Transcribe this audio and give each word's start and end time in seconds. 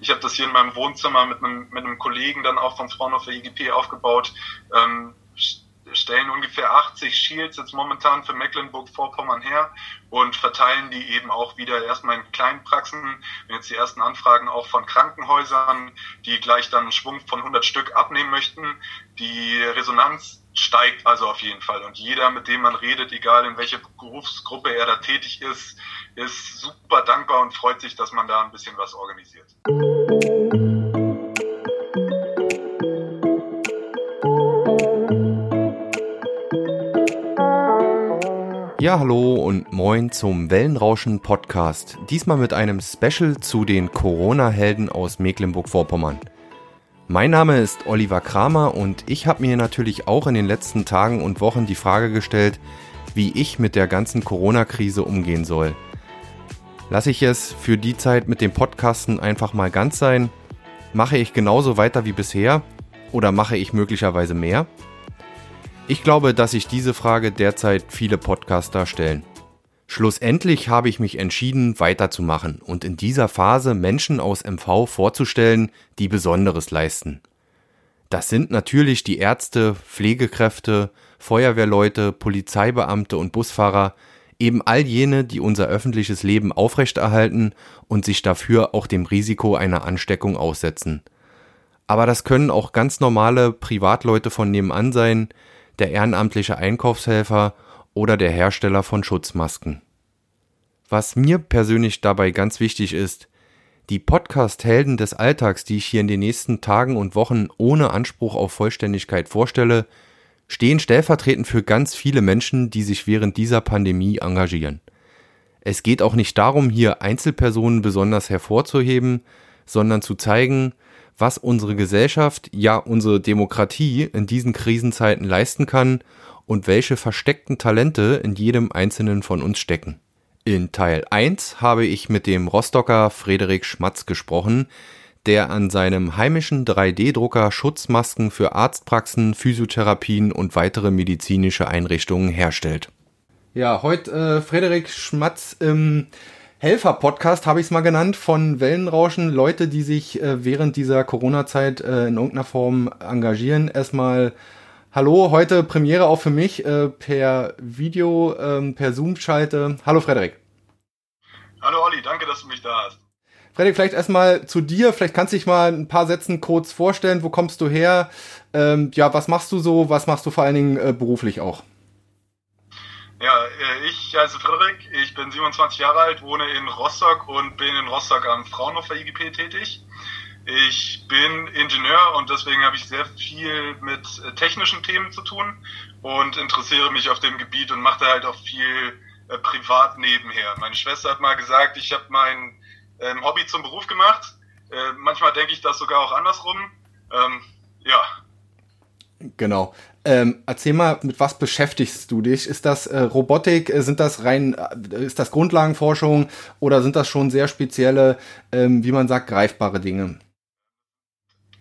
Ich 0.00 0.10
habe 0.10 0.20
das 0.20 0.34
hier 0.34 0.46
in 0.46 0.52
meinem 0.52 0.74
Wohnzimmer 0.74 1.26
mit 1.26 1.42
einem, 1.42 1.68
mit 1.70 1.84
einem 1.84 1.98
Kollegen 1.98 2.42
dann 2.42 2.58
auch 2.58 2.76
von 2.76 2.88
Fraunhofer 2.88 3.32
IGP 3.32 3.70
aufgebaut. 3.70 4.32
Ähm, 4.74 5.14
stellen 5.92 6.30
ungefähr 6.30 6.72
80 6.72 7.14
Shields 7.14 7.56
jetzt 7.56 7.74
momentan 7.74 8.24
für 8.24 8.32
Mecklenburg-Vorpommern 8.32 9.42
her 9.42 9.70
und 10.10 10.36
verteilen 10.36 10.90
die 10.90 11.14
eben 11.14 11.30
auch 11.30 11.56
wieder 11.56 11.84
erstmal 11.84 12.18
in 12.18 12.32
kleinen 12.32 12.62
Praxen. 12.64 13.02
Wenn 13.46 13.56
jetzt 13.56 13.70
die 13.70 13.74
ersten 13.74 14.00
Anfragen 14.00 14.48
auch 14.48 14.66
von 14.66 14.86
Krankenhäusern, 14.86 15.92
die 16.26 16.38
gleich 16.40 16.70
dann 16.70 16.82
einen 16.82 16.92
Schwung 16.92 17.20
von 17.26 17.40
100 17.40 17.64
Stück 17.64 17.94
abnehmen 17.96 18.30
möchten. 18.30 18.64
Die 19.18 19.62
Resonanz 19.62 20.39
steigt 20.54 21.06
also 21.06 21.28
auf 21.28 21.40
jeden 21.40 21.60
Fall 21.60 21.82
und 21.82 21.98
jeder, 21.98 22.30
mit 22.30 22.48
dem 22.48 22.62
man 22.62 22.74
redet, 22.74 23.12
egal 23.12 23.46
in 23.46 23.56
welcher 23.56 23.78
Berufsgruppe 23.98 24.74
er 24.74 24.86
da 24.86 24.96
tätig 24.96 25.42
ist, 25.42 25.76
ist 26.16 26.60
super 26.60 27.02
dankbar 27.02 27.42
und 27.42 27.54
freut 27.54 27.80
sich, 27.80 27.94
dass 27.96 28.12
man 28.12 28.26
da 28.26 28.42
ein 28.42 28.50
bisschen 28.50 28.76
was 28.76 28.94
organisiert. 28.94 29.46
Ja, 38.80 38.98
hallo 38.98 39.34
und 39.34 39.70
moin 39.74 40.10
zum 40.10 40.50
Wellenrauschen 40.50 41.20
Podcast. 41.20 41.98
Diesmal 42.08 42.38
mit 42.38 42.54
einem 42.54 42.80
Special 42.80 43.36
zu 43.36 43.66
den 43.66 43.92
Corona-Helden 43.92 44.88
aus 44.88 45.18
Mecklenburg-Vorpommern. 45.18 46.18
Mein 47.12 47.32
Name 47.32 47.58
ist 47.58 47.88
Oliver 47.88 48.20
Kramer 48.20 48.76
und 48.76 49.02
ich 49.08 49.26
habe 49.26 49.42
mir 49.42 49.56
natürlich 49.56 50.06
auch 50.06 50.28
in 50.28 50.34
den 50.34 50.46
letzten 50.46 50.84
Tagen 50.84 51.24
und 51.24 51.40
Wochen 51.40 51.66
die 51.66 51.74
Frage 51.74 52.12
gestellt, 52.12 52.60
wie 53.14 53.32
ich 53.32 53.58
mit 53.58 53.74
der 53.74 53.88
ganzen 53.88 54.22
Corona-Krise 54.22 55.02
umgehen 55.02 55.44
soll. 55.44 55.74
Lasse 56.88 57.10
ich 57.10 57.20
es 57.24 57.52
für 57.52 57.76
die 57.76 57.96
Zeit 57.96 58.28
mit 58.28 58.40
dem 58.40 58.52
Podcasten 58.52 59.18
einfach 59.18 59.54
mal 59.54 59.72
ganz 59.72 59.98
sein? 59.98 60.30
Mache 60.92 61.18
ich 61.18 61.32
genauso 61.32 61.76
weiter 61.76 62.04
wie 62.04 62.12
bisher? 62.12 62.62
Oder 63.10 63.32
mache 63.32 63.56
ich 63.56 63.72
möglicherweise 63.72 64.34
mehr? 64.34 64.68
Ich 65.88 66.04
glaube, 66.04 66.32
dass 66.32 66.52
sich 66.52 66.68
diese 66.68 66.94
Frage 66.94 67.32
derzeit 67.32 67.86
viele 67.88 68.18
Podcaster 68.18 68.86
stellen. 68.86 69.24
Schlussendlich 69.92 70.68
habe 70.68 70.88
ich 70.88 71.00
mich 71.00 71.18
entschieden, 71.18 71.80
weiterzumachen 71.80 72.60
und 72.64 72.84
in 72.84 72.96
dieser 72.96 73.26
Phase 73.26 73.74
Menschen 73.74 74.20
aus 74.20 74.44
MV 74.44 74.86
vorzustellen, 74.86 75.72
die 75.98 76.06
Besonderes 76.06 76.70
leisten. 76.70 77.20
Das 78.08 78.28
sind 78.28 78.52
natürlich 78.52 79.02
die 79.02 79.18
Ärzte, 79.18 79.74
Pflegekräfte, 79.74 80.92
Feuerwehrleute, 81.18 82.12
Polizeibeamte 82.12 83.16
und 83.16 83.32
Busfahrer, 83.32 83.96
eben 84.38 84.62
all 84.62 84.82
jene, 84.82 85.24
die 85.24 85.40
unser 85.40 85.66
öffentliches 85.66 86.22
Leben 86.22 86.52
aufrechterhalten 86.52 87.52
und 87.88 88.04
sich 88.04 88.22
dafür 88.22 88.76
auch 88.76 88.86
dem 88.86 89.06
Risiko 89.06 89.56
einer 89.56 89.84
Ansteckung 89.84 90.36
aussetzen. 90.36 91.02
Aber 91.88 92.06
das 92.06 92.22
können 92.22 92.52
auch 92.52 92.70
ganz 92.70 93.00
normale 93.00 93.50
Privatleute 93.50 94.30
von 94.30 94.52
nebenan 94.52 94.92
sein, 94.92 95.30
der 95.80 95.90
ehrenamtliche 95.90 96.56
Einkaufshelfer 96.56 97.54
oder 97.94 98.16
der 98.16 98.30
Hersteller 98.30 98.82
von 98.82 99.04
Schutzmasken. 99.04 99.82
Was 100.88 101.16
mir 101.16 101.38
persönlich 101.38 102.00
dabei 102.00 102.30
ganz 102.30 102.60
wichtig 102.60 102.92
ist, 102.94 103.28
die 103.90 103.98
Podcast-Helden 103.98 104.96
des 104.96 105.14
Alltags, 105.14 105.64
die 105.64 105.76
ich 105.76 105.86
hier 105.86 106.00
in 106.00 106.08
den 106.08 106.20
nächsten 106.20 106.60
Tagen 106.60 106.96
und 106.96 107.14
Wochen 107.14 107.48
ohne 107.58 107.90
Anspruch 107.90 108.34
auf 108.34 108.52
Vollständigkeit 108.52 109.28
vorstelle, 109.28 109.86
stehen 110.46 110.80
stellvertretend 110.80 111.46
für 111.46 111.62
ganz 111.62 111.94
viele 111.94 112.22
Menschen, 112.22 112.70
die 112.70 112.82
sich 112.82 113.06
während 113.06 113.36
dieser 113.36 113.60
Pandemie 113.60 114.18
engagieren. 114.18 114.80
Es 115.60 115.82
geht 115.82 116.02
auch 116.02 116.14
nicht 116.14 116.38
darum, 116.38 116.70
hier 116.70 117.02
Einzelpersonen 117.02 117.82
besonders 117.82 118.30
hervorzuheben, 118.30 119.22
sondern 119.66 120.02
zu 120.02 120.14
zeigen, 120.14 120.72
was 121.18 121.38
unsere 121.38 121.76
Gesellschaft, 121.76 122.50
ja 122.52 122.76
unsere 122.76 123.20
Demokratie 123.20 124.04
in 124.04 124.26
diesen 124.26 124.52
Krisenzeiten 124.52 125.24
leisten 125.24 125.66
kann 125.66 126.00
und 126.50 126.66
welche 126.66 126.96
versteckten 126.96 127.58
Talente 127.58 128.20
in 128.24 128.34
jedem 128.34 128.72
einzelnen 128.72 129.22
von 129.22 129.40
uns 129.40 129.60
stecken. 129.60 130.00
In 130.42 130.72
Teil 130.72 131.04
1 131.08 131.60
habe 131.60 131.86
ich 131.86 132.08
mit 132.08 132.26
dem 132.26 132.48
Rostocker 132.48 133.10
Frederik 133.10 133.64
Schmatz 133.64 134.04
gesprochen, 134.04 134.66
der 135.26 135.50
an 135.50 135.70
seinem 135.70 136.16
heimischen 136.16 136.64
3D-Drucker 136.64 137.52
Schutzmasken 137.52 138.32
für 138.32 138.56
Arztpraxen, 138.56 139.34
Physiotherapien 139.34 140.32
und 140.32 140.56
weitere 140.56 140.90
medizinische 140.90 141.68
Einrichtungen 141.68 142.30
herstellt. 142.30 142.88
Ja, 143.54 143.82
heute 143.84 144.10
äh, 144.10 144.40
Frederik 144.40 144.88
Schmatz 144.88 145.54
im 145.60 146.08
Helfer-Podcast, 146.58 147.46
habe 147.46 147.60
ich 147.60 147.66
es 147.66 147.70
mal 147.70 147.82
genannt, 147.82 148.16
von 148.16 148.58
Wellenrauschen. 148.58 149.30
Leute, 149.30 149.68
die 149.68 149.82
sich 149.82 150.20
äh, 150.20 150.44
während 150.44 150.74
dieser 150.74 151.04
Corona-Zeit 151.04 151.80
äh, 151.80 152.08
in 152.08 152.16
irgendeiner 152.16 152.42
Form 152.42 152.90
engagieren. 152.98 153.68
Erstmal 153.68 154.32
Hallo, 154.92 155.30
heute 155.30 155.62
Premiere 155.62 156.06
auch 156.06 156.20
für 156.20 156.30
mich 156.30 156.64
äh, 156.64 156.88
per 156.88 157.54
Video, 157.58 158.36
ähm, 158.36 158.74
per 158.74 158.92
Zoom-Schalte. 158.92 159.78
Hallo 159.86 160.00
Frederik. 160.00 160.36
Hallo 161.62 161.84
Olli, 161.84 162.02
danke, 162.02 162.26
dass 162.26 162.40
du 162.42 162.48
mich 162.48 162.60
da 162.60 162.86
hast. 162.86 162.98
Frederik, 163.54 163.76
vielleicht 163.76 163.94
erstmal 163.94 164.48
zu 164.48 164.60
dir. 164.60 164.92
Vielleicht 164.92 165.14
kannst 165.14 165.32
du 165.32 165.36
dich 165.36 165.46
mal 165.46 165.72
ein 165.72 165.86
paar 165.86 166.08
Sätzen 166.08 166.40
kurz 166.40 166.72
vorstellen. 166.72 167.22
Wo 167.22 167.30
kommst 167.30 167.60
du 167.60 167.68
her? 167.68 168.10
Ähm, 168.52 168.90
ja, 168.92 169.14
was 169.14 169.28
machst 169.28 169.52
du 169.52 169.60
so? 169.60 169.88
Was 169.90 170.08
machst 170.08 170.26
du 170.26 170.32
vor 170.32 170.42
allen 170.42 170.56
Dingen 170.56 170.76
äh, 170.76 170.92
beruflich 170.92 171.40
auch? 171.40 171.62
Ja, 173.22 173.44
äh, 173.44 173.86
ich 173.88 174.16
heiße 174.16 174.40
Frederik, 174.40 174.78
ich 175.04 175.14
bin 175.14 175.30
27 175.30 175.78
Jahre 175.78 176.00
alt, 176.00 176.22
wohne 176.22 176.50
in 176.50 176.66
Rostock 176.66 177.28
und 177.28 177.56
bin 177.56 177.76
in 177.76 177.86
Rostock 177.86 178.26
am 178.26 178.44
Fraunhofer 178.44 178.96
IGP 178.96 179.30
tätig. 179.30 179.84
Ich 180.46 181.06
bin 181.06 181.46
Ingenieur 181.48 182.14
und 182.16 182.30
deswegen 182.30 182.62
habe 182.62 182.76
ich 182.76 182.86
sehr 182.86 183.04
viel 183.04 183.74
mit 183.82 184.06
äh, 184.24 184.34
technischen 184.34 184.82
Themen 184.82 185.12
zu 185.12 185.22
tun 185.22 185.54
und 186.02 186.36
interessiere 186.36 186.90
mich 186.92 187.08
auf 187.10 187.20
dem 187.20 187.36
Gebiet 187.38 187.70
und 187.70 187.80
mache 187.80 188.04
halt 188.06 188.24
auch 188.24 188.36
viel 188.42 188.98
äh, 189.28 189.38
privat 189.38 189.98
nebenher. 189.98 190.54
Meine 190.58 190.74
Schwester 190.74 191.10
hat 191.10 191.20
mal 191.20 191.34
gesagt, 191.34 191.76
ich 191.76 191.92
habe 191.92 192.04
mein 192.08 192.54
ähm, 193.00 193.22
Hobby 193.22 193.46
zum 193.46 193.62
Beruf 193.62 193.86
gemacht. 193.86 194.34
Äh, 194.70 194.92
manchmal 194.98 195.32
denke 195.32 195.52
ich 195.52 195.60
das 195.60 195.78
sogar 195.78 196.00
auch 196.00 196.12
andersrum. 196.12 196.56
Ähm, 197.12 197.40
ja. 197.80 198.00
Genau. 199.36 199.74
Ähm, 200.04 200.42
erzähl 200.46 200.72
mal, 200.72 200.98
mit 201.02 201.20
was 201.20 201.38
beschäftigst 201.38 202.10
du 202.10 202.22
dich? 202.22 202.46
Ist 202.46 202.64
das 202.64 202.86
äh, 202.86 203.00
Robotik? 203.00 203.68
Äh, 203.68 203.82
sind 203.82 204.00
das 204.00 204.24
rein, 204.24 204.54
äh, 204.54 205.04
ist 205.04 205.18
das 205.18 205.30
Grundlagenforschung 205.30 206.30
oder 206.58 206.82
sind 206.82 206.96
das 206.96 207.06
schon 207.08 207.30
sehr 207.30 207.46
spezielle, 207.46 208.18
ähm, 208.50 208.82
wie 208.82 208.92
man 208.92 209.08
sagt, 209.08 209.26
greifbare 209.26 209.78
Dinge? 209.78 210.18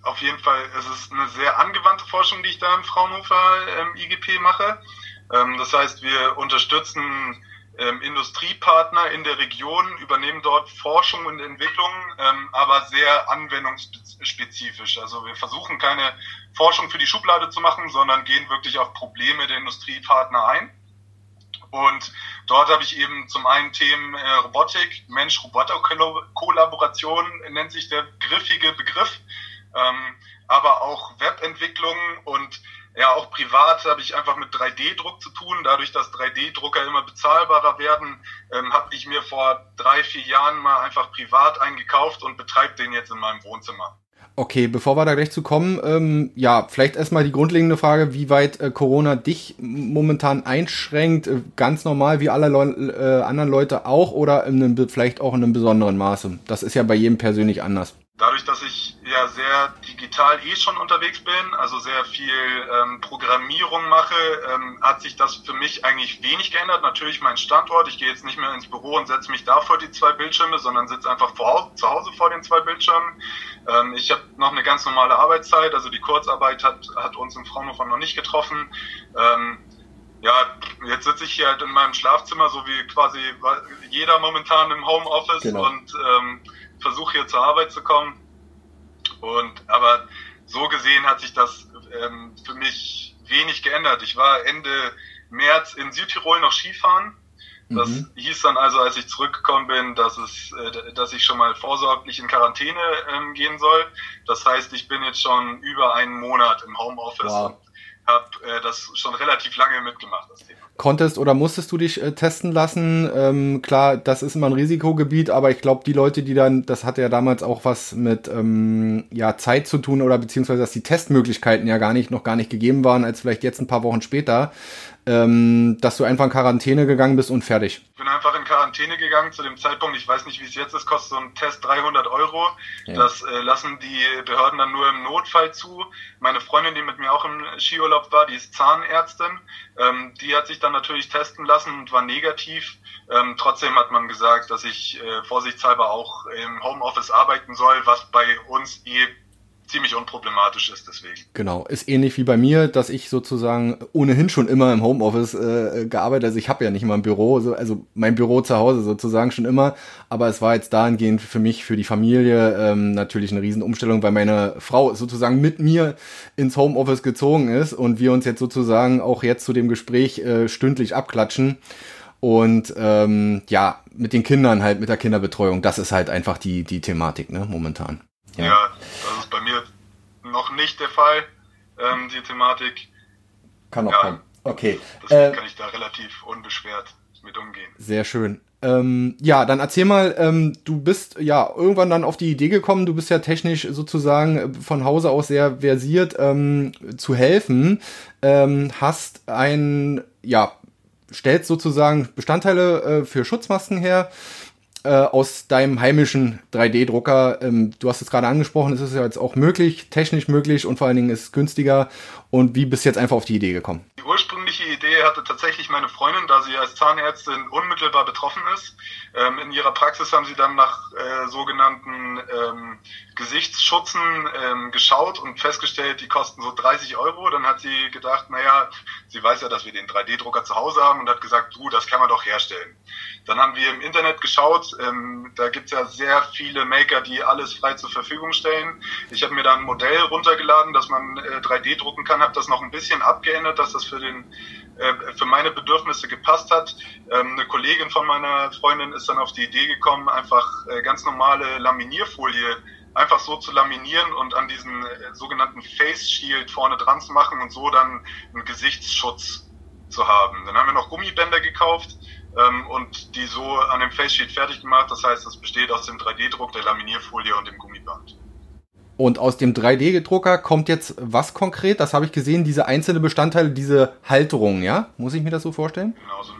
Auf 0.03 0.21
jeden 0.21 0.39
Fall, 0.39 0.61
es 0.77 0.87
ist 0.87 1.11
eine 1.11 1.27
sehr 1.29 1.59
angewandte 1.59 2.05
Forschung, 2.05 2.41
die 2.43 2.49
ich 2.49 2.59
da 2.59 2.75
im 2.75 2.83
Fraunhofer 2.83 3.79
ähm, 3.79 3.95
IGP 3.95 4.39
mache. 4.39 4.81
Ähm, 5.33 5.57
das 5.57 5.73
heißt, 5.73 6.01
wir 6.01 6.37
unterstützen 6.37 7.43
ähm, 7.77 8.01
Industriepartner 8.01 9.11
in 9.11 9.23
der 9.23 9.37
Region, 9.37 9.97
übernehmen 9.97 10.41
dort 10.41 10.69
Forschung 10.69 11.25
und 11.25 11.39
Entwicklung, 11.39 11.91
ähm, 12.17 12.49
aber 12.51 12.81
sehr 12.87 13.29
anwendungsspezifisch. 13.29 14.97
Also 14.99 15.25
wir 15.25 15.35
versuchen 15.35 15.77
keine 15.79 16.13
Forschung 16.55 16.89
für 16.89 16.97
die 16.97 17.07
Schublade 17.07 17.49
zu 17.49 17.61
machen, 17.61 17.87
sondern 17.89 18.25
gehen 18.25 18.49
wirklich 18.49 18.77
auf 18.79 18.93
Probleme 18.93 19.47
der 19.47 19.57
Industriepartner 19.57 20.45
ein. 20.47 20.71
Und 21.71 22.11
dort 22.47 22.69
habe 22.69 22.83
ich 22.83 22.97
eben 22.97 23.29
zum 23.29 23.45
einen 23.45 23.71
Themen 23.71 24.15
äh, 24.15 24.31
Robotik, 24.43 25.05
Mensch-Roboter-Kollaboration 25.07 27.25
nennt 27.51 27.71
sich 27.71 27.87
der 27.89 28.07
griffige 28.19 28.73
Begriff, 28.73 29.21
ähm, 29.75 30.15
aber 30.47 30.81
auch 30.81 31.19
Webentwicklung 31.19 31.95
und 32.25 32.61
ja, 32.95 33.13
auch 33.13 33.29
privat 33.31 33.85
habe 33.85 34.01
ich 34.01 34.15
einfach 34.15 34.35
mit 34.35 34.49
3D-Druck 34.49 35.21
zu 35.21 35.29
tun. 35.29 35.57
Dadurch, 35.63 35.91
dass 35.91 36.11
3D-Drucker 36.11 36.85
immer 36.85 37.03
bezahlbarer 37.03 37.79
werden, 37.79 38.19
ähm, 38.51 38.73
habe 38.73 38.93
ich 38.93 39.07
mir 39.07 39.21
vor 39.21 39.71
drei, 39.77 40.03
vier 40.03 40.23
Jahren 40.23 40.57
mal 40.57 40.81
einfach 40.81 41.11
privat 41.11 41.61
eingekauft 41.61 42.23
und 42.23 42.35
betreibe 42.35 42.75
den 42.75 42.91
jetzt 42.91 43.11
in 43.11 43.19
meinem 43.19 43.43
Wohnzimmer. 43.43 43.97
Okay, 44.35 44.67
bevor 44.67 44.95
wir 44.95 45.03
da 45.03 45.15
gleich 45.15 45.31
zu 45.31 45.41
kommen, 45.41 45.81
ähm, 45.83 46.31
ja, 46.33 46.65
vielleicht 46.69 46.95
erstmal 46.95 47.25
die 47.25 47.31
grundlegende 47.31 47.75
Frage, 47.75 48.13
wie 48.13 48.29
weit 48.29 48.59
äh, 48.61 48.71
Corona 48.71 49.17
dich 49.17 49.55
momentan 49.59 50.45
einschränkt, 50.45 51.27
äh, 51.27 51.41
ganz 51.57 51.83
normal 51.83 52.21
wie 52.21 52.29
alle 52.29 52.47
Leu 52.47 52.63
äh, 52.63 53.21
anderen 53.21 53.49
Leute 53.49 53.85
auch 53.85 54.11
oder 54.11 54.45
in 54.45 54.63
einem, 54.63 54.89
vielleicht 54.89 55.19
auch 55.19 55.33
in 55.33 55.43
einem 55.43 55.51
besonderen 55.51 55.97
Maße. 55.97 56.39
Das 56.47 56.63
ist 56.63 56.73
ja 56.73 56.83
bei 56.83 56.95
jedem 56.95 57.17
persönlich 57.17 57.61
anders. 57.63 57.95
Dadurch, 58.19 58.43
dass 58.43 58.61
ich 58.61 58.97
ja 59.05 59.27
sehr 59.29 59.73
digital 59.87 60.45
eh 60.45 60.53
schon 60.57 60.75
unterwegs 60.75 61.23
bin, 61.23 61.53
also 61.57 61.79
sehr 61.79 62.03
viel 62.03 62.29
ähm, 62.69 62.99
Programmierung 62.99 63.87
mache, 63.87 64.13
ähm, 64.53 64.77
hat 64.81 65.01
sich 65.01 65.15
das 65.15 65.37
für 65.37 65.53
mich 65.53 65.85
eigentlich 65.85 66.21
wenig 66.21 66.51
geändert. 66.51 66.81
Natürlich 66.81 67.21
mein 67.21 67.37
Standort, 67.37 67.87
ich 67.87 67.97
gehe 67.97 68.09
jetzt 68.09 68.25
nicht 68.25 68.37
mehr 68.37 68.53
ins 68.53 68.69
Büro 68.69 68.97
und 68.97 69.07
setze 69.07 69.31
mich 69.31 69.45
da 69.45 69.61
vor 69.61 69.77
die 69.77 69.89
zwei 69.91 70.11
Bildschirme, 70.11 70.59
sondern 70.59 70.89
sitze 70.89 71.09
einfach 71.09 71.33
vor, 71.33 71.71
zu 71.75 71.89
Hause 71.89 72.11
vor 72.17 72.29
den 72.29 72.43
zwei 72.43 72.59
Bildschirmen. 72.59 73.21
Ähm, 73.69 73.93
ich 73.93 74.11
habe 74.11 74.21
noch 74.35 74.51
eine 74.51 74.63
ganz 74.63 74.85
normale 74.85 75.15
Arbeitszeit, 75.15 75.73
also 75.73 75.89
die 75.89 76.01
Kurzarbeit 76.01 76.61
hat, 76.61 76.85
hat 76.97 77.15
uns 77.15 77.37
im 77.37 77.45
Fraunhofer 77.45 77.85
noch 77.85 77.97
nicht 77.97 78.17
getroffen. 78.17 78.69
Ähm, 79.17 79.59
ja, 80.21 80.33
jetzt 80.87 81.05
sitze 81.05 81.23
ich 81.23 81.31
hier 81.31 81.47
halt 81.47 81.61
in 81.61 81.71
meinem 81.71 81.93
Schlafzimmer, 81.93 82.49
so 82.49 82.65
wie 82.67 82.87
quasi 82.87 83.19
jeder 83.89 84.19
momentan 84.19 84.71
im 84.71 84.85
Homeoffice 84.85 85.43
genau. 85.43 85.65
und 85.65 85.93
ähm, 86.05 86.41
versuche 86.81 87.13
hier 87.13 87.27
zur 87.27 87.41
Arbeit 87.41 87.71
zu 87.71 87.83
kommen. 87.83 88.19
Und 89.21 89.69
aber 89.69 90.07
so 90.45 90.67
gesehen 90.67 91.05
hat 91.05 91.19
sich 91.19 91.33
das 91.33 91.67
ähm, 92.01 92.35
für 92.45 92.53
mich 92.53 93.15
wenig 93.25 93.61
geändert. 93.63 94.01
Ich 94.03 94.15
war 94.15 94.45
Ende 94.45 94.93
März 95.29 95.73
in 95.75 95.91
Südtirol 95.91 96.39
noch 96.39 96.51
Skifahren. 96.51 97.15
Das 97.71 97.87
mhm. 97.87 98.09
hieß 98.15 98.41
dann 98.41 98.57
also, 98.57 98.79
als 98.79 98.97
ich 98.97 99.07
zurückgekommen 99.07 99.67
bin, 99.67 99.93
dass 99.93 100.17
es, 100.17 100.51
äh, 100.53 100.93
dass 100.93 101.13
ich 101.13 101.23
schon 101.23 101.37
mal 101.37 101.53
vorsorglich 101.53 102.17
in 102.17 102.27
Quarantäne 102.27 102.79
ähm, 103.11 103.35
gehen 103.35 103.59
soll. 103.59 103.85
Das 104.25 104.43
heißt, 104.43 104.73
ich 104.73 104.87
bin 104.87 105.03
jetzt 105.03 105.21
schon 105.21 105.61
über 105.61 105.93
einen 105.93 106.19
Monat 106.19 106.63
im 106.63 106.75
Homeoffice 106.79 107.31
wow. 107.31 107.51
und 107.51 107.57
habe 108.07 108.43
äh, 108.43 108.61
das 108.61 108.89
schon 108.95 109.13
relativ 109.13 109.55
lange 109.55 109.81
mitgemacht, 109.81 110.31
das 110.31 110.47
Thema. 110.47 110.61
Konntest 110.79 111.17
oder 111.17 111.33
musstest 111.33 111.71
du 111.73 111.77
dich 111.77 112.01
äh, 112.01 112.13
testen 112.13 112.53
lassen? 112.53 113.07
Ähm, 113.13 113.61
klar, 113.61 113.97
das 113.97 114.23
ist 114.23 114.35
immer 114.35 114.47
ein 114.47 114.53
Risikogebiet, 114.53 115.29
aber 115.29 115.51
ich 115.51 115.59
glaube, 115.59 115.83
die 115.85 115.91
Leute, 115.91 116.23
die 116.23 116.33
dann, 116.33 116.65
das 116.65 116.85
hatte 116.85 117.01
ja 117.01 117.09
damals 117.09 117.43
auch 117.43 117.65
was 117.65 117.91
mit 117.91 118.29
ähm, 118.29 119.03
ja, 119.11 119.37
Zeit 119.37 119.67
zu 119.67 119.77
tun 119.77 120.01
oder 120.01 120.17
beziehungsweise, 120.17 120.61
dass 120.61 120.71
die 120.71 120.81
Testmöglichkeiten 120.81 121.67
ja 121.67 121.77
gar 121.77 121.91
nicht, 121.91 122.11
noch 122.11 122.23
gar 122.23 122.37
nicht 122.37 122.49
gegeben 122.49 122.85
waren, 122.85 123.03
als 123.03 123.19
vielleicht 123.19 123.43
jetzt 123.43 123.59
ein 123.59 123.67
paar 123.67 123.83
Wochen 123.83 124.01
später 124.01 124.53
ähm, 125.09 125.77
dass 125.81 125.97
du 125.97 126.03
einfach 126.03 126.25
in 126.25 126.29
Quarantäne 126.29 126.85
gegangen 126.85 127.15
bist 127.15 127.31
und 127.31 127.43
fertig. 127.43 127.81
Ich 127.89 127.97
bin 127.97 128.07
einfach 128.07 128.35
in 128.35 128.43
Quarantäne 128.43 128.95
gegangen 128.95 129.31
zu 129.31 129.41
dem 129.41 129.57
Zeitpunkt. 129.57 129.97
Ich 129.97 130.07
weiß 130.07 130.27
nicht, 130.27 130.39
wie 130.39 130.45
es 130.45 130.53
jetzt 130.53 130.75
ist. 130.75 130.85
Kostet 130.85 131.09
so 131.09 131.17
ein 131.17 131.33
Test 131.33 131.65
300 131.65 132.05
Euro. 132.05 132.45
Ja. 132.85 132.93
Das 132.93 133.23
äh, 133.23 133.39
lassen 133.41 133.79
die 133.79 134.23
Behörden 134.23 134.59
dann 134.59 134.71
nur 134.71 134.87
im 134.87 135.01
Notfall 135.03 135.51
zu. 135.51 135.83
Meine 136.19 136.39
Freundin, 136.39 136.75
die 136.75 136.83
mit 136.83 136.99
mir 136.99 137.11
auch 137.11 137.25
im 137.25 137.43
Skiurlaub 137.57 138.11
war, 138.11 138.27
die 138.27 138.35
ist 138.35 138.53
Zahnärztin. 138.53 139.39
Ähm, 139.79 140.13
die 140.21 140.35
hat 140.35 140.45
sich 140.45 140.59
dann 140.59 140.68
natürlich 140.71 141.09
testen 141.09 141.45
lassen 141.45 141.71
und 141.79 141.91
war 141.91 142.01
negativ. 142.01 142.77
Ähm, 143.09 143.35
trotzdem 143.37 143.75
hat 143.75 143.91
man 143.91 144.07
gesagt, 144.07 144.51
dass 144.51 144.63
ich 144.63 145.01
äh, 145.01 145.23
vorsichtshalber 145.23 145.91
auch 145.91 146.25
im 146.25 146.63
Homeoffice 146.63 147.11
arbeiten 147.11 147.55
soll, 147.55 147.81
was 147.85 148.09
bei 148.11 148.39
uns 148.47 148.85
eh 148.85 149.07
ziemlich 149.69 149.95
unproblematisch 149.95 150.71
ist 150.71 150.87
deswegen. 150.87 151.21
Genau, 151.33 151.65
ist 151.65 151.87
ähnlich 151.87 152.17
wie 152.17 152.23
bei 152.23 152.37
mir, 152.37 152.67
dass 152.67 152.89
ich 152.89 153.09
sozusagen 153.09 153.77
ohnehin 153.93 154.29
schon 154.29 154.47
immer 154.47 154.73
im 154.73 154.81
Homeoffice 154.81 155.35
äh, 155.35 155.85
gearbeitet, 155.85 156.25
also 156.25 156.39
ich 156.39 156.49
habe 156.49 156.63
ja 156.65 156.71
nicht 156.71 156.83
mal 156.83 156.95
ein 156.95 157.01
Büro, 157.01 157.39
so, 157.39 157.53
also 157.53 157.85
mein 157.93 158.15
Büro 158.15 158.41
zu 158.41 158.55
Hause 158.55 158.81
sozusagen 158.81 159.31
schon 159.31 159.45
immer, 159.45 159.75
aber 160.09 160.27
es 160.27 160.41
war 160.41 160.55
jetzt 160.55 160.73
dahingehend 160.73 161.21
für 161.21 161.39
mich, 161.39 161.63
für 161.63 161.77
die 161.77 161.83
Familie 161.83 162.57
ähm, 162.57 162.91
natürlich 162.93 163.31
eine 163.31 163.41
Riesenumstellung, 163.41 164.01
weil 164.01 164.11
meine 164.11 164.55
Frau 164.57 164.93
sozusagen 164.93 165.39
mit 165.39 165.59
mir 165.59 165.95
ins 166.35 166.57
Homeoffice 166.57 167.03
gezogen 167.03 167.49
ist 167.49 167.73
und 167.73 167.99
wir 167.99 168.11
uns 168.11 168.25
jetzt 168.25 168.39
sozusagen 168.39 169.01
auch 169.01 169.23
jetzt 169.23 169.45
zu 169.45 169.53
dem 169.53 169.67
Gespräch 169.69 170.19
äh, 170.19 170.49
stündlich 170.49 170.95
abklatschen. 170.95 171.57
Und 172.21 172.73
ähm, 172.75 173.43
ja, 173.47 173.79
mit 173.95 174.11
den 174.11 174.23
Kindern 174.23 174.61
halt, 174.61 174.81
mit 174.81 174.89
der 174.89 174.97
Kinderbetreuung, 174.97 175.61
das 175.61 175.79
ist 175.79 175.93
halt 175.93 176.09
einfach 176.09 176.37
die, 176.37 176.63
die 176.63 176.81
Thematik, 176.81 177.29
ne, 177.31 177.47
momentan. 177.49 178.01
Ja. 178.37 178.45
ja, 178.45 178.57
ist 179.29 179.31
bei 179.31 179.41
mir 179.41 179.63
noch 180.23 180.51
nicht 180.55 180.79
der 180.79 180.89
Fall, 180.89 181.23
ähm, 181.77 182.09
die 182.09 182.21
Thematik. 182.21 182.87
Kann 183.71 183.85
noch 183.85 183.91
ja, 183.91 183.99
kommen. 183.99 184.21
Okay. 184.43 184.79
Deswegen 185.03 185.33
äh, 185.33 185.35
kann 185.35 185.45
ich 185.45 185.55
da 185.55 185.67
relativ 185.67 186.23
unbeschwert 186.23 186.93
mit 187.23 187.37
umgehen. 187.37 187.71
Sehr 187.77 188.03
schön. 188.03 188.41
Ähm, 188.61 189.15
ja, 189.21 189.45
dann 189.45 189.59
erzähl 189.59 189.85
mal, 189.85 190.15
ähm, 190.17 190.57
du 190.65 190.81
bist 190.81 191.17
ja 191.19 191.49
irgendwann 191.55 191.89
dann 191.89 192.03
auf 192.03 192.17
die 192.17 192.29
Idee 192.29 192.49
gekommen, 192.49 192.85
du 192.85 192.93
bist 192.93 193.09
ja 193.09 193.19
technisch 193.19 193.67
sozusagen 193.69 194.53
von 194.55 194.83
Hause 194.83 195.11
aus 195.11 195.27
sehr 195.27 195.61
versiert 195.61 196.15
ähm, 196.19 196.73
zu 196.97 197.15
helfen, 197.15 197.81
ähm, 198.21 198.71
hast 198.81 199.29
ein, 199.29 200.03
ja, 200.23 200.51
stellst 201.13 201.47
sozusagen 201.47 202.09
Bestandteile 202.15 202.81
äh, 202.81 203.05
für 203.05 203.23
Schutzmasken 203.23 203.77
her, 203.77 204.11
äh, 204.83 204.89
aus 204.89 205.47
deinem 205.47 205.79
heimischen 205.79 206.39
3D-Drucker. 206.53 207.41
Ähm, 207.41 207.71
du 207.79 207.89
hast 207.89 208.01
es 208.01 208.09
gerade 208.09 208.27
angesprochen, 208.27 208.73
es 208.73 208.81
ist 208.81 208.95
ja 208.95 209.03
jetzt 209.03 209.17
auch 209.17 209.35
möglich, 209.35 209.87
technisch 209.89 210.27
möglich 210.27 210.65
und 210.65 210.77
vor 210.77 210.87
allen 210.87 210.95
Dingen 210.95 211.09
ist 211.09 211.23
es 211.23 211.31
günstiger. 211.31 211.89
Und 212.29 212.55
wie 212.55 212.65
bist 212.65 212.85
du 212.85 212.89
jetzt 212.89 212.97
einfach 212.97 213.17
auf 213.17 213.25
die 213.25 213.35
Idee 213.35 213.53
gekommen? 213.53 213.81
Die 213.97 214.03
ursprüngliche 214.03 214.63
Idee 214.63 214.98
hatte 215.05 215.23
tatsächlich 215.23 215.69
meine 215.69 215.89
Freundin, 215.89 216.27
da 216.27 216.41
sie 216.41 216.57
als 216.57 216.75
Zahnärztin 216.75 217.47
unmittelbar 217.49 218.05
betroffen 218.05 218.41
ist. 218.53 218.75
Ähm, 219.13 219.39
in 219.39 219.51
ihrer 219.51 219.73
Praxis 219.73 220.11
haben 220.13 220.25
sie 220.25 220.35
dann 220.35 220.55
nach 220.55 220.91
äh, 220.93 221.27
sogenannten 221.27 222.19
ähm, 222.19 222.79
Gesichtsschutzen 223.15 224.01
ähm, 224.33 224.71
geschaut 224.71 225.19
und 225.19 225.39
festgestellt, 225.39 226.01
die 226.01 226.07
kosten 226.07 226.41
so 226.41 226.53
30 226.53 226.97
Euro. 226.97 227.29
Dann 227.29 227.45
hat 227.45 227.59
sie 227.59 227.91
gedacht, 227.91 228.29
naja, 228.29 228.69
sie 229.07 229.21
weiß 229.21 229.41
ja, 229.41 229.49
dass 229.49 229.65
wir 229.65 229.73
den 229.73 229.87
3D-Drucker 229.87 230.43
zu 230.43 230.55
Hause 230.55 230.81
haben 230.81 231.01
und 231.01 231.09
hat 231.09 231.21
gesagt, 231.21 231.55
du, 231.55 231.69
das 231.69 231.87
kann 231.87 231.99
man 231.99 232.09
doch 232.09 232.25
herstellen. 232.25 232.77
Dann 233.25 233.39
haben 233.39 233.55
wir 233.55 233.69
im 233.73 233.81
Internet 233.81 234.21
geschaut, 234.21 234.75
ähm, 234.79 235.31
da 235.35 235.49
gibt's 235.49 235.71
ja 235.71 235.85
sehr 235.85 236.23
viele 236.33 236.65
Maker, 236.65 237.01
die 237.01 237.23
alles 237.23 237.53
frei 237.53 237.73
zur 237.73 237.89
Verfügung 237.89 238.33
stellen. 238.33 238.81
Ich 239.11 239.23
habe 239.23 239.33
mir 239.33 239.43
da 239.43 239.55
ein 239.55 239.63
Modell 239.63 239.99
runtergeladen, 240.03 240.73
dass 240.73 240.89
man 240.89 241.17
äh, 241.17 241.39
3D 241.41 241.77
drucken 241.77 242.03
kann, 242.03 242.21
habe 242.21 242.33
das 242.33 242.47
noch 242.47 242.61
ein 242.61 242.71
bisschen 242.71 243.01
abgeändert, 243.01 243.59
dass 243.59 243.73
das 243.73 243.85
für 243.85 243.99
den 243.99 244.33
äh, 244.79 245.13
für 245.13 245.25
meine 245.25 245.51
Bedürfnisse 245.51 246.07
gepasst 246.07 246.51
hat. 246.51 246.75
Ähm, 247.11 247.33
eine 247.33 247.45
Kollegin 247.47 247.89
von 247.89 248.07
meiner 248.07 248.51
Freundin 248.53 248.93
ist 248.93 249.09
dann 249.09 249.17
auf 249.17 249.33
die 249.33 249.43
Idee 249.43 249.67
gekommen, 249.67 250.09
einfach 250.09 250.47
äh, 250.67 250.81
ganz 250.81 251.05
normale 251.05 251.57
Laminierfolie 251.57 252.57
einfach 252.93 253.19
so 253.19 253.37
zu 253.37 253.51
laminieren 253.51 254.11
und 254.13 254.35
an 254.35 254.47
diesen 254.47 254.85
äh, 254.85 255.13
sogenannten 255.13 255.61
Face 255.61 256.09
Shield 256.09 256.51
vorne 256.51 256.77
dran 256.77 257.01
zu 257.01 257.13
machen 257.13 257.41
und 257.41 257.51
so 257.51 257.69
dann 257.69 258.05
einen 258.33 258.45
Gesichtsschutz 258.45 259.49
zu 259.89 260.07
haben. 260.07 260.45
Dann 260.45 260.55
haben 260.55 260.67
wir 260.67 260.73
noch 260.73 260.89
Gummibänder 260.89 261.39
gekauft 261.39 261.97
ähm, 262.37 262.67
und 262.67 263.15
die 263.15 263.25
so 263.25 263.59
an 263.59 263.79
dem 263.79 263.91
Face 263.91 264.13
Shield 264.13 264.31
fertig 264.31 264.61
gemacht. 264.61 264.91
Das 264.91 265.03
heißt, 265.03 265.25
es 265.25 265.37
besteht 265.37 265.71
aus 265.71 265.85
dem 265.85 265.97
3D-Druck, 265.97 266.51
der 266.51 266.63
Laminierfolie 266.63 267.35
und 267.35 267.47
dem 267.47 267.57
Gummiband. 267.57 268.18
Und 268.99 269.17
aus 269.17 269.37
dem 269.37 269.53
3D-Drucker 269.53 270.39
kommt 270.39 270.67
jetzt 270.67 270.93
was 270.97 271.33
konkret? 271.33 271.79
Das 271.79 271.93
habe 271.93 272.03
ich 272.03 272.11
gesehen, 272.11 272.43
diese 272.43 272.65
einzelnen 272.65 273.01
Bestandteile, 273.01 273.49
diese 273.49 273.93
Halterung, 274.03 274.61
ja? 274.61 274.89
Muss 274.97 275.13
ich 275.13 275.23
mir 275.23 275.29
das 275.29 275.41
so 275.41 275.53
vorstellen? 275.53 275.95
Genau, 276.01 276.21
so, 276.21 276.33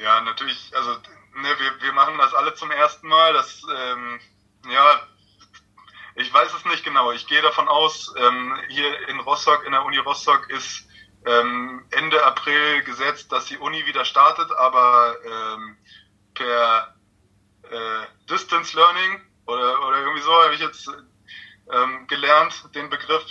Ja, 0.00 0.20
natürlich, 0.20 0.70
also 0.76 0.90
ne, 0.90 1.48
wir, 1.58 1.86
wir 1.86 1.92
machen 1.92 2.14
das 2.18 2.34
alle 2.34 2.54
zum 2.54 2.70
ersten 2.70 3.08
Mal. 3.08 3.32
Das, 3.32 3.62
ähm, 3.64 4.20
ja, 4.70 5.00
ich 6.14 6.32
weiß 6.32 6.50
es 6.54 6.64
nicht 6.66 6.84
genau. 6.84 7.12
Ich 7.12 7.26
gehe 7.26 7.42
davon 7.42 7.68
aus, 7.68 8.14
ähm, 8.18 8.54
hier 8.68 9.08
in 9.08 9.20
Rostock, 9.20 9.64
in 9.64 9.72
der 9.72 9.84
Uni 9.84 9.98
Rostock 9.98 10.50
ist 10.50 10.86
ähm, 11.26 11.82
Ende 11.90 12.24
April 12.24 12.82
gesetzt, 12.84 13.32
dass 13.32 13.46
die 13.46 13.58
Uni 13.58 13.84
wieder 13.86 14.04
startet, 14.04 14.50
aber 14.52 15.16
ähm, 15.24 15.76
per 16.34 16.95
äh, 17.70 18.28
Distance 18.30 18.76
Learning 18.76 19.20
oder, 19.46 19.86
oder 19.86 19.98
irgendwie 19.98 20.22
so 20.22 20.32
habe 20.32 20.54
ich 20.54 20.60
jetzt 20.60 20.88
ähm, 21.72 22.06
gelernt, 22.06 22.64
den 22.74 22.90
Begriff. 22.90 23.24